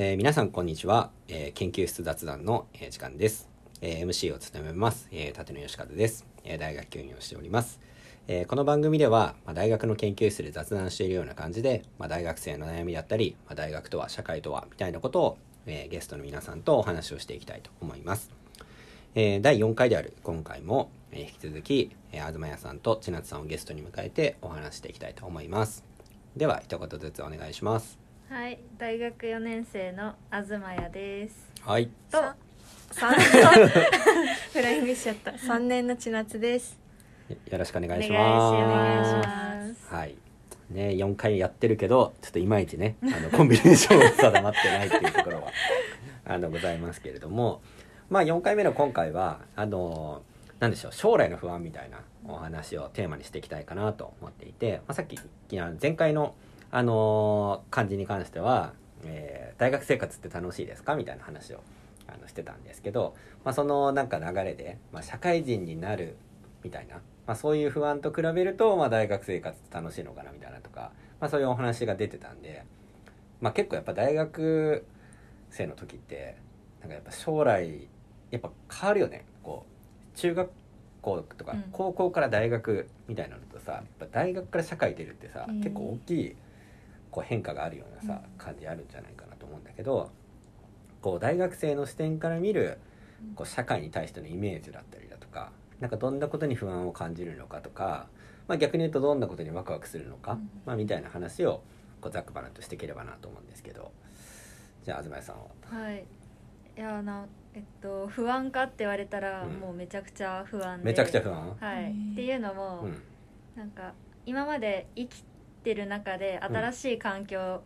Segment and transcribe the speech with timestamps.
[0.00, 3.48] えー皆さんこんにちは、えー研究室雑談の、えー時間です、
[3.80, 7.80] えー MC を務めます、えー立野義和です、えー大学教員をしております、
[8.28, 18.30] えーこの番組では、まあ、大学の研究室で雑談しているような感じで、まあ、大学生の悩みだったり、まあ、大学とは社会とはみたいなことを、えーゲストの皆さんとお話をしていきたいと思います。
[19.16, 25.84] えー第4回である今回も、えー引き続き、えー、東谷さんと千夏さんをゲストに迎えてお話していきたいと思います。
[26.36, 28.07] では一言ずつお願いします。
[28.30, 31.34] はい、大学4年生の東谷です。
[31.62, 31.88] はい。
[32.10, 32.22] と、
[32.90, 33.14] 三
[34.52, 36.78] フライングしちゃった三年の千夏です。
[37.30, 39.94] よろしくお願いしお願ますいします。
[39.94, 40.14] はい。
[40.68, 45.52] ね4回やってるけどちょっといまいちねあのコンビネーション定まってないっていうところは
[46.28, 47.62] あのございますけれども。
[48.10, 50.22] まあ4回目の今回はあの
[50.60, 56.34] なんでしょう将来の不安みたいなお話をテーマにしていきたいかなと思っていて、まあ、さっきいや前回の
[56.70, 58.72] あの感じに関しては、
[59.04, 61.60] えー大学生活って楽しいですかみたいな話を
[62.06, 66.16] あのしてたんですけど、まあ、そのなんか流れで、まあ、社会人になる
[66.62, 72.64] みたいな、まあ、そういう不安と比べると、まあ、大学生活って楽しいのかなみたいなとか、まあ、そういうお話が出てたんで、
[73.40, 74.84] まあ、結構やっぱ大学
[75.50, 76.36] 生の時って
[76.80, 77.88] なんかやっぱ将来
[78.30, 79.24] やっぱ変わるよね。
[79.42, 79.66] こ
[80.14, 80.50] う中学
[81.02, 81.64] 校とかうん。
[81.72, 85.60] 高校から大学みたいなのとさ、やっぱ大学から社会出るってさ、うん。
[85.60, 86.36] 結構大きい
[87.10, 90.10] こう変化があるようなさ、感じあるんじゃないかなと思うんだけど
[91.00, 92.78] こう大学生の視点から見る
[93.34, 98.08] こう社会に対してのイメージだったりだとかなんかどんなことに不安を感じるのかとか、
[98.46, 101.62] まあ、逆に言うとどんなことにワクワクするのか、うんまあ、みたいな話を
[102.00, 103.92] こうざっくばらんとしていければなと思うんですけど
[104.84, 105.82] じゃあ東さんは？
[105.82, 106.04] はい。
[106.76, 110.84] いやなえっと不安かって言われたら、うんもうめちゃくちゃ不安で。
[110.84, 111.92] めちゃくちゃ不安、はい。
[112.12, 113.02] っていうのも、うん
[113.56, 113.92] なんか
[114.24, 115.24] 今まで生き
[115.62, 117.62] てる中で新しい環境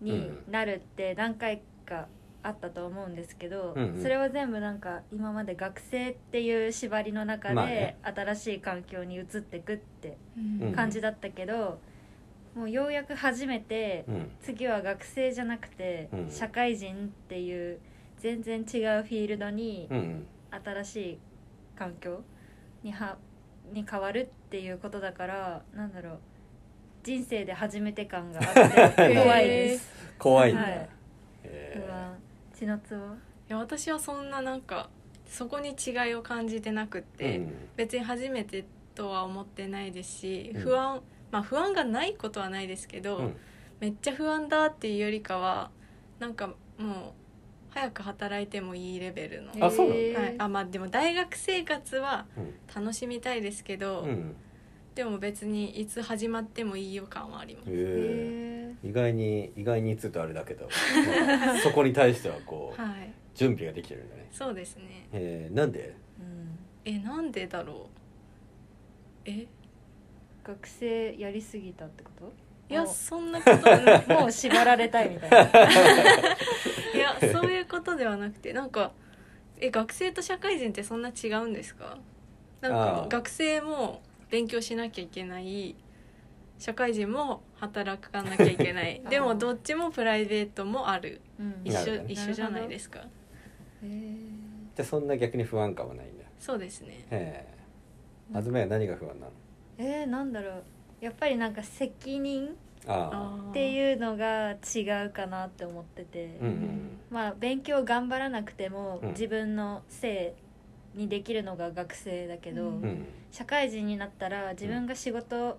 [0.00, 2.08] になるって何回か
[2.42, 4.02] あったと思うんですけど、うんうん。
[4.02, 10.18] それは全部なんか今まで学生っていう縛りの中で、新しい環境に移ってくって
[10.62, 10.72] うん。
[10.72, 11.80] 感じだったけど、
[12.54, 14.30] もうようやく初めて、うん。
[14.42, 16.30] 次は学生じゃなくて、うん。
[16.30, 17.80] 社会人っていう
[18.18, 19.88] 全然違うフィールドに
[20.50, 21.18] 新しい
[21.76, 22.22] 環境
[22.82, 23.16] には
[23.72, 26.18] に変わるっていうことだからなんだろう
[27.04, 29.92] 人生で初めて感があって 怖いです。
[30.18, 30.88] 怖いんだ、はい。
[31.44, 31.86] えー。
[31.86, 32.18] 不安
[32.54, 33.00] 血のつをい
[33.48, 34.88] や私はそんななんか
[35.26, 37.54] そこに違いを感じてなくって、うん。
[37.76, 40.62] 別に初めてとは思ってないですし、うん。
[40.62, 43.36] 不安まあ不安がないことはないですけど、うん。
[43.80, 45.70] めっちゃ不安だっていうよりかは
[46.18, 47.12] なんかもう
[47.70, 50.20] 早く働いてもいいレベルの、あそうなの？
[50.20, 52.54] はい、あまあでも大学生活はうん。
[52.74, 54.36] 楽しみたいですけど、うん
[54.94, 58.90] でも別にいつ始まってもいい予感はあります、えへー。
[58.90, 60.68] 意外に意外につうとあれだけど
[61.62, 63.12] そこに対してはこう はい。
[63.34, 65.08] 準備ができてるんだね、そうですね。
[65.12, 65.56] えー。
[65.56, 65.92] なんで？
[66.20, 66.58] ーうん。
[66.84, 67.88] えなんでだろ
[69.26, 69.28] う？
[69.28, 69.48] え？
[70.44, 72.32] 学生やりすぎたってこと？
[72.70, 73.56] いやもそんなこと
[74.14, 75.42] もう縛られたいみたいな。
[75.42, 78.92] いやそういうことではなくてなんか
[79.58, 81.98] え学生と社会人ってそんな違うんですか？
[82.60, 83.08] なんあかー。
[83.08, 84.00] 学生も
[84.34, 85.76] 勉強しなきゃいけない。
[86.58, 89.00] 社会人も働かなきゃいけない。
[89.08, 91.20] でもどっちもプライベートもある。
[91.38, 91.60] うん。
[91.62, 92.98] 一緒一緒じゃないですか。
[92.98, 94.16] へー。
[94.74, 97.06] じゃあそんな逆に不安感はないんだそうですね。
[97.12, 97.54] ええ
[98.32, 99.32] 東は何が不安なの？
[99.78, 100.64] えー、なんだろう。
[101.00, 102.56] やっぱりなんか責任
[102.88, 106.98] っていうのが違うかなって思ってて、うんうん。
[107.08, 109.08] まあ勉強頑張らなくてもうん。
[109.10, 110.43] 自分のせい
[110.94, 112.82] にできるのが学生だけど、うん。
[112.82, 113.06] うん。
[113.30, 115.58] 社会人になったら自分が仕事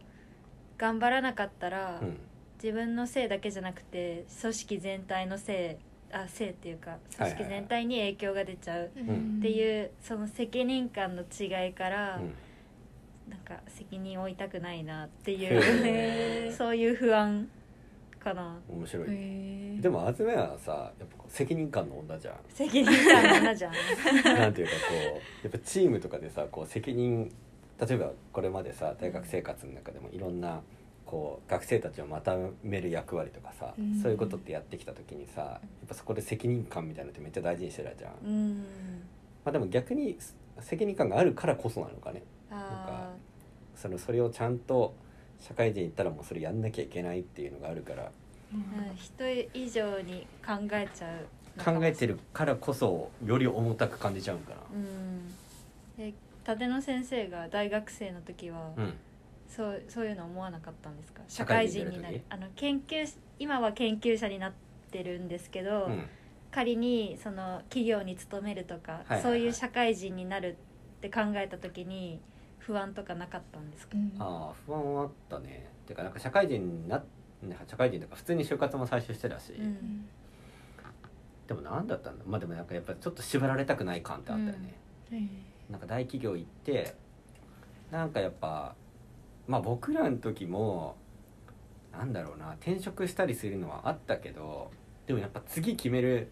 [0.78, 2.18] 頑張らなかったら、うん。
[2.62, 5.78] 自分のせいだけじゃなくて組織全体のせ
[6.12, 9.38] いあせいっていうか組織全体に影響が出ちゃうん。
[9.40, 12.34] っていうその責任感の違いから、うん。
[13.29, 17.49] なんか責任を負いたくないなっていへう そういう不安
[18.26, 18.60] かな。
[18.68, 22.36] 面白い、へでも東はさやっぱ責任感の女じゃん。
[22.50, 23.74] 責任感なじゃん。
[24.26, 27.32] なんていうかこうやっぱチームとかでさこう責任
[27.80, 30.62] 例えばこれまでさ大学生活の中でもいろんな
[31.06, 34.02] こう学生たちをまとめる役割とかさ、うん。
[34.02, 38.66] そういうことってやってきた時にさやっぱそこで責任感みたいなのってめっちゃ大事にしてるじゃん、まうん。
[39.46, 40.18] あ、でも逆に
[40.60, 42.24] 責任感があるからこそなのかね。
[42.50, 43.14] あ
[43.76, 44.96] そのそれをちゃんと
[45.40, 48.03] 社会人行ったらもうそれやんなきゃいけないっていうのがあるから。
[48.03, 48.08] ー
[48.53, 51.28] うん人以上に考えちゃう
[51.64, 55.34] 考えてるからこそより重たく感じちゃうんかうん。
[55.97, 56.14] で
[56.47, 58.93] 立野先生が大学生の時は、なうん。
[59.47, 61.22] そうそういうの思わなかったんですか？
[61.28, 62.29] 社社会会人になる時？
[62.29, 64.53] なるあの研究今は研究者になっ
[64.91, 66.05] てるんですけど、うん。
[66.52, 69.22] 仮にその企業に勤めるとか、はいはい。
[69.22, 70.58] そういう社会人になる
[70.97, 72.20] って考えた時に
[72.66, 75.70] 不安とかなかったんですか、ああ不安はあったね。
[75.85, 77.03] てかなんか社会人にな
[77.70, 80.06] 社会人とか普通に就活も最初してたし、うん。
[81.47, 82.26] でも何だったんだ？
[82.26, 84.79] まあでもなんかやっぱちょっと縛られたくない感ってあったよね、
[85.70, 86.96] なんか大企業行って
[87.91, 88.73] なんかやっぱ
[89.47, 90.96] まあ僕らの時も
[91.91, 94.72] なんだろうな転職したりするのはあったけど
[95.06, 96.32] でもやっぱ次決める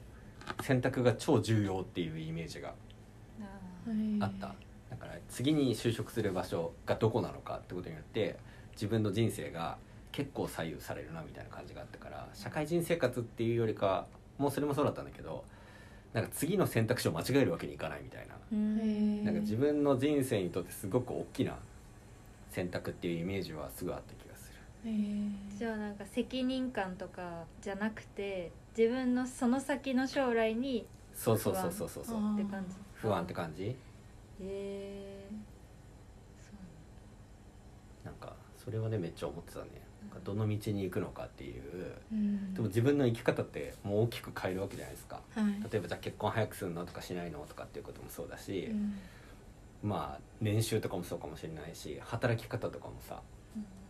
[0.64, 2.74] 選択が超重要っていうイメージが
[4.20, 4.56] あった
[4.94, 8.38] だから次に就職する場所がどこなのかってことによって
[8.74, 9.78] 自分の人生が
[10.12, 14.06] 結構左右されるなみたいな感じがあったから社会人生活っていうよりか
[14.38, 15.44] もうそれもそうだったんだけど
[16.14, 18.36] なんか次の選択肢を間違えるわけにいかないみたいな。
[18.52, 19.26] うん。
[19.26, 21.56] なんか自分の人生にとってすごく大きな
[22.52, 24.60] 選択っていうイメージはすぐあった気がする。
[25.58, 30.86] じゃあなんか責任感とかじゃなくて自分のその先の将来に
[31.16, 32.18] そうそうそうそうそうそう。
[32.18, 32.34] あー。
[32.36, 32.76] って感じ。
[32.94, 33.76] 不安って感じ
[34.42, 35.30] へえ
[38.04, 38.34] なんか
[38.64, 39.66] それはねめっちゃ思ってたね。
[40.02, 41.62] なんかどの道に行くのかっていう。
[42.12, 42.54] うん。
[42.54, 45.22] でも自分の生き方ってもう大きく変えるわけじゃないですか。
[45.34, 45.46] はい。
[45.72, 48.98] 例えばじゃあ結婚早くするのとかしないのとかっていうこともそうだし、うん。
[49.84, 53.22] まあ年収とかもそうかもしれないし働き方とかもさ、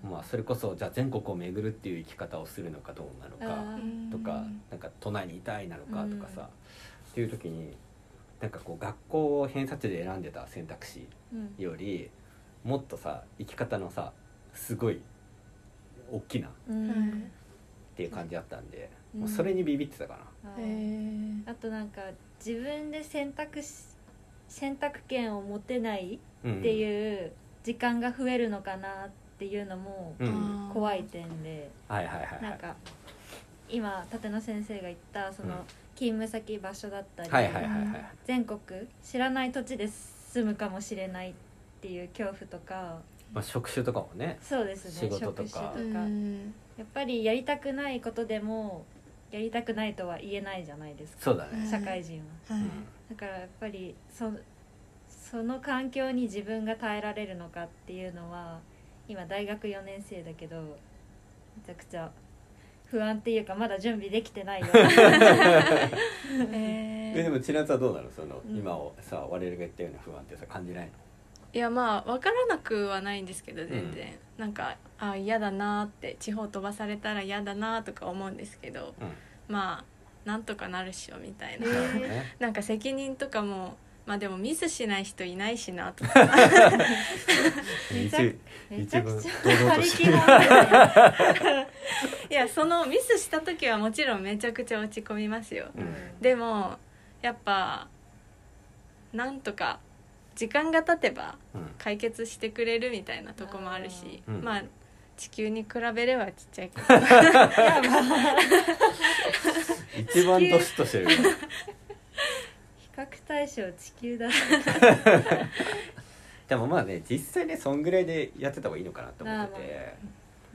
[0.03, 6.49] まあそれこそじゃあ全国を巡るっていう生き方をするのかどうなのかあとかなんか都内にいたいなのかとかさ、
[7.11, 7.75] っていう時に
[8.43, 11.55] なんかこう学校を偏差値で選んでた選択肢うん。
[11.57, 12.11] より
[12.65, 14.11] もっとさ生き方のさ
[14.53, 14.99] すごい
[16.11, 16.51] 大きなっ
[17.95, 19.21] ていう感じだったんで、うん。
[19.21, 20.19] もうそれにビビってたかな。
[20.49, 22.01] ああとなんか
[22.45, 23.71] 自分で選択し
[24.49, 26.59] 選択権を持てないうん。
[26.59, 27.31] っていう
[27.63, 29.09] 時間が増えるのかなっ
[29.39, 30.15] ていうのも
[30.73, 32.41] 怖い点で、はいはいはいはい。
[32.41, 32.75] なんか
[33.69, 35.61] 今立野先生が言ったそのうん
[35.95, 38.05] 勤務先場所だったり、はいはいはいはい。
[38.25, 38.59] 全国
[39.03, 41.33] 知らない土地で住むかもしれないっ
[41.81, 42.99] ていう恐怖とか。
[43.33, 45.49] まあ職種とかもねそうですね仕事とか。
[45.49, 45.99] 職種とか。
[46.01, 46.53] うん。
[46.77, 48.85] やっぱりやりたくないことでも
[49.31, 52.55] やりたくないとは言えないじゃないですかそうだね、社会人は。
[52.55, 52.65] はい。
[53.09, 54.31] だからやっぱりそ
[55.09, 58.59] その環境に自分が耐えられるのかっていうのは
[59.07, 60.67] 今大学4年生だけどめ
[61.65, 62.11] ちゃくちゃ
[62.93, 64.67] 不安っていうかまだ準備できてないよ。
[66.53, 68.11] ええでも千夏はどうなの？
[68.11, 68.55] その、うん。
[68.55, 70.91] 今をさ我々が言ったような不安ってさ感じないの？
[71.53, 79.11] いやまあ分からなくはないんですけど全然、なんかあ嫌だなーって地方飛ばされたら嫌だなーとか思うんですけどうん。
[79.47, 79.85] まあ
[80.29, 82.35] なんとかなるっしょみたいな、ねなるほどね。
[82.37, 83.75] なんか責任とかも
[84.05, 86.13] まあでもミスしない人いないしなとか。
[87.91, 88.35] めちゃ一
[88.69, 89.31] めちゃくちゃ
[89.69, 90.05] 張り切として。
[90.05, 90.45] るらんで
[92.29, 95.67] いやそのミスした時はもちろんめちゃくちゃ落ち込みますよ。
[95.75, 95.95] うん。
[96.19, 96.77] でも
[97.21, 97.87] やっぱ
[99.13, 99.79] なんとか
[100.35, 101.69] 時間が経てばうん。
[101.77, 104.43] 解決してくれるみたいなとこもあるし、うん。
[104.43, 104.63] まあ
[105.15, 106.87] 地球に比べればちっちゃいけど。
[110.11, 111.09] 一番年としてる。
[111.09, 111.15] 比
[112.95, 114.31] 較対象地球だ。
[114.31, 114.35] し
[116.47, 119.95] でもまあね実際ねそんぐらいでやってた方がいいのかなと思ってて、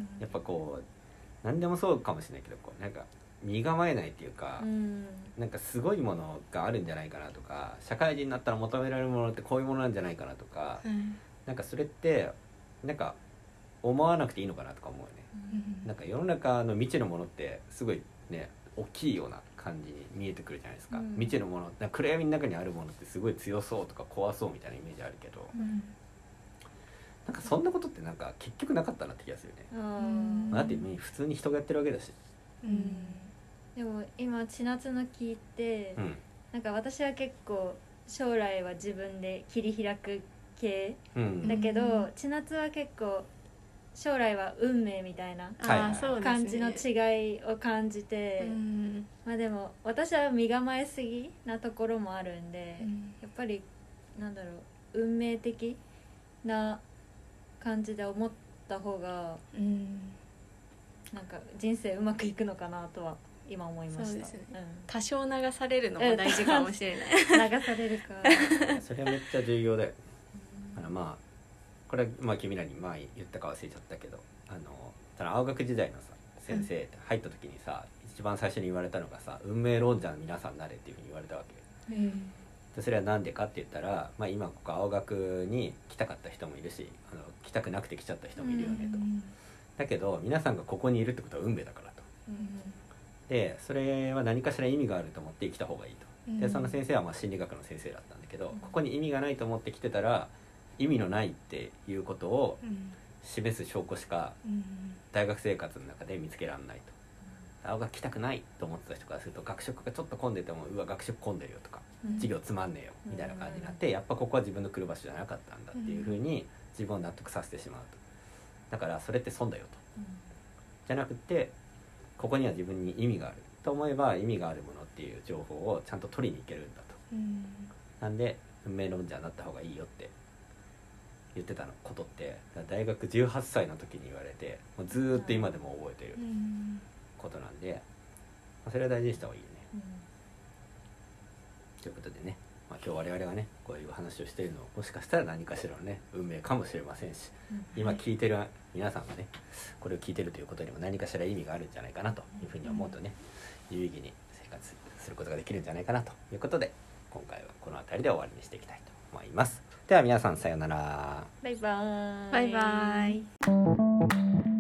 [0.01, 3.05] あやっぱこう何でもそうかもしれないけどこうなんか
[3.43, 5.07] 身構えないっていうか、うん。
[5.39, 10.81] なんかすごいものがあるんじゃないかなとか社会人になったら求められるものってこういうものなんじゃないかなとか、
[11.47, 12.31] なんかそれって
[12.83, 13.15] なんか
[13.83, 15.63] 思わなくていいのかなとか思うよね。
[15.87, 21.15] なんか世の中の未知のものってすごいね大きいような感じに見えてくるじゃないですか、うん。
[21.15, 25.47] 未知のものな暗闇の中にあるものってすごい強そうとか怖そうみたいなイメージあるけど、
[27.27, 30.51] なんかそんなことってなんか結局なかったなって気がするね、あうん。
[30.53, 32.11] ーだってね普通に人がやってるわけだし、
[32.65, 32.97] うん。
[33.77, 36.17] でも今千夏の聞いて、うん。
[36.53, 37.75] なんか私は結構
[38.07, 40.21] 将来は自分で切り開く
[40.59, 41.47] 系うん。
[41.47, 43.23] だけど、うん千夏は結構
[44.01, 49.07] 将来は運命みたいな感じの違いを感じて、うん。
[49.27, 52.79] まあでも私は身構えすぎなところもあるんで、
[53.21, 53.61] やっぱり
[54.17, 54.51] なんだろ
[54.95, 55.77] う運命的
[56.45, 56.79] な
[57.59, 58.31] 感じで思っ
[58.69, 59.99] た方がうん。
[61.13, 63.17] なんか人生うまくいくのかなとは
[63.49, 64.05] 今思いました。
[64.07, 64.41] そうですね。
[64.87, 67.47] 多少流されるのも大事かもしれない。
[67.47, 68.05] うん、流されるか。
[68.81, 69.89] それはめっちゃ重要だよ。
[69.89, 69.95] ね
[70.77, 71.28] あのまあ
[71.89, 74.19] これはまあ君らに前言ったか忘れちゃったけど
[74.49, 76.09] あのただ青学時代のさ
[76.41, 81.95] 先生って入った時にさ、一番最初に言われたのがさ「運命論者の皆さんなれ」っていうふうに言われたわけ
[82.77, 88.99] でそれは何でかって言ったら、まあ、今ここ青学に来たかった人もいるしあの来たくなくて来ちゃった人もいるよねと、
[89.77, 92.03] だけど皆さんがここにいるってことは運命だからと。
[93.29, 96.41] でそれは何かしら意味があると思って生きた方がいいと。
[96.41, 98.59] でその先生はまあ心理学の先生だったんだけど、うん。
[98.59, 100.29] ここに意味がないと思って来てたら
[100.79, 102.93] 意味のないっていうことをうん
[103.25, 104.65] 示す証拠しかうん。
[105.13, 106.77] 大学生活の中で見つけられない
[107.65, 107.69] と。
[107.71, 112.15] 青が来たくないと思ってた人からすると学食がちょっと混んでてもうわ学食混んでるよとかうん。
[112.15, 117.99] 授業つまんねえよみたいな感じになってやっぱここは自分の来る場所じゃなかったんだっていうふうに自分を納得させてしまうと。
[118.71, 120.03] だからそれって損だよと。
[120.87, 121.51] じゃなくて
[122.17, 126.95] ここには自分に意味があると思えば意味があるものっていう情報をちゃんと取りに行けるんだと。
[127.13, 127.45] うん。
[128.01, 130.09] なんで運命論者になった方がいいよって
[131.39, 132.37] 言ってたのことって
[132.69, 136.81] 大学18歳の時に言われてもうずーっと今でも覚えてるうん
[137.19, 137.75] ことなんで、
[138.65, 139.55] まあ、それは大事にした方がいいよね。
[139.75, 139.83] うん。
[141.83, 142.37] ということでね、
[142.71, 147.31] まあ、今日我々がねこういう話をしているのはもしかしたら何かしらのね運命かもしれませんし
[147.77, 148.39] 今聞いてる
[148.75, 149.27] 皆さんがね
[149.81, 153.13] これを聞いてるということにも何かしら意味があるんじゃないかなというふうに思うとね
[153.71, 156.73] 有意義に生活することができるんじゃないかなということで
[157.11, 161.25] 今回はこの辺りで終わりにしていきたいと思いますでは皆さんさようなら。
[161.43, 162.31] バイバーイ。
[162.31, 164.58] バイバイ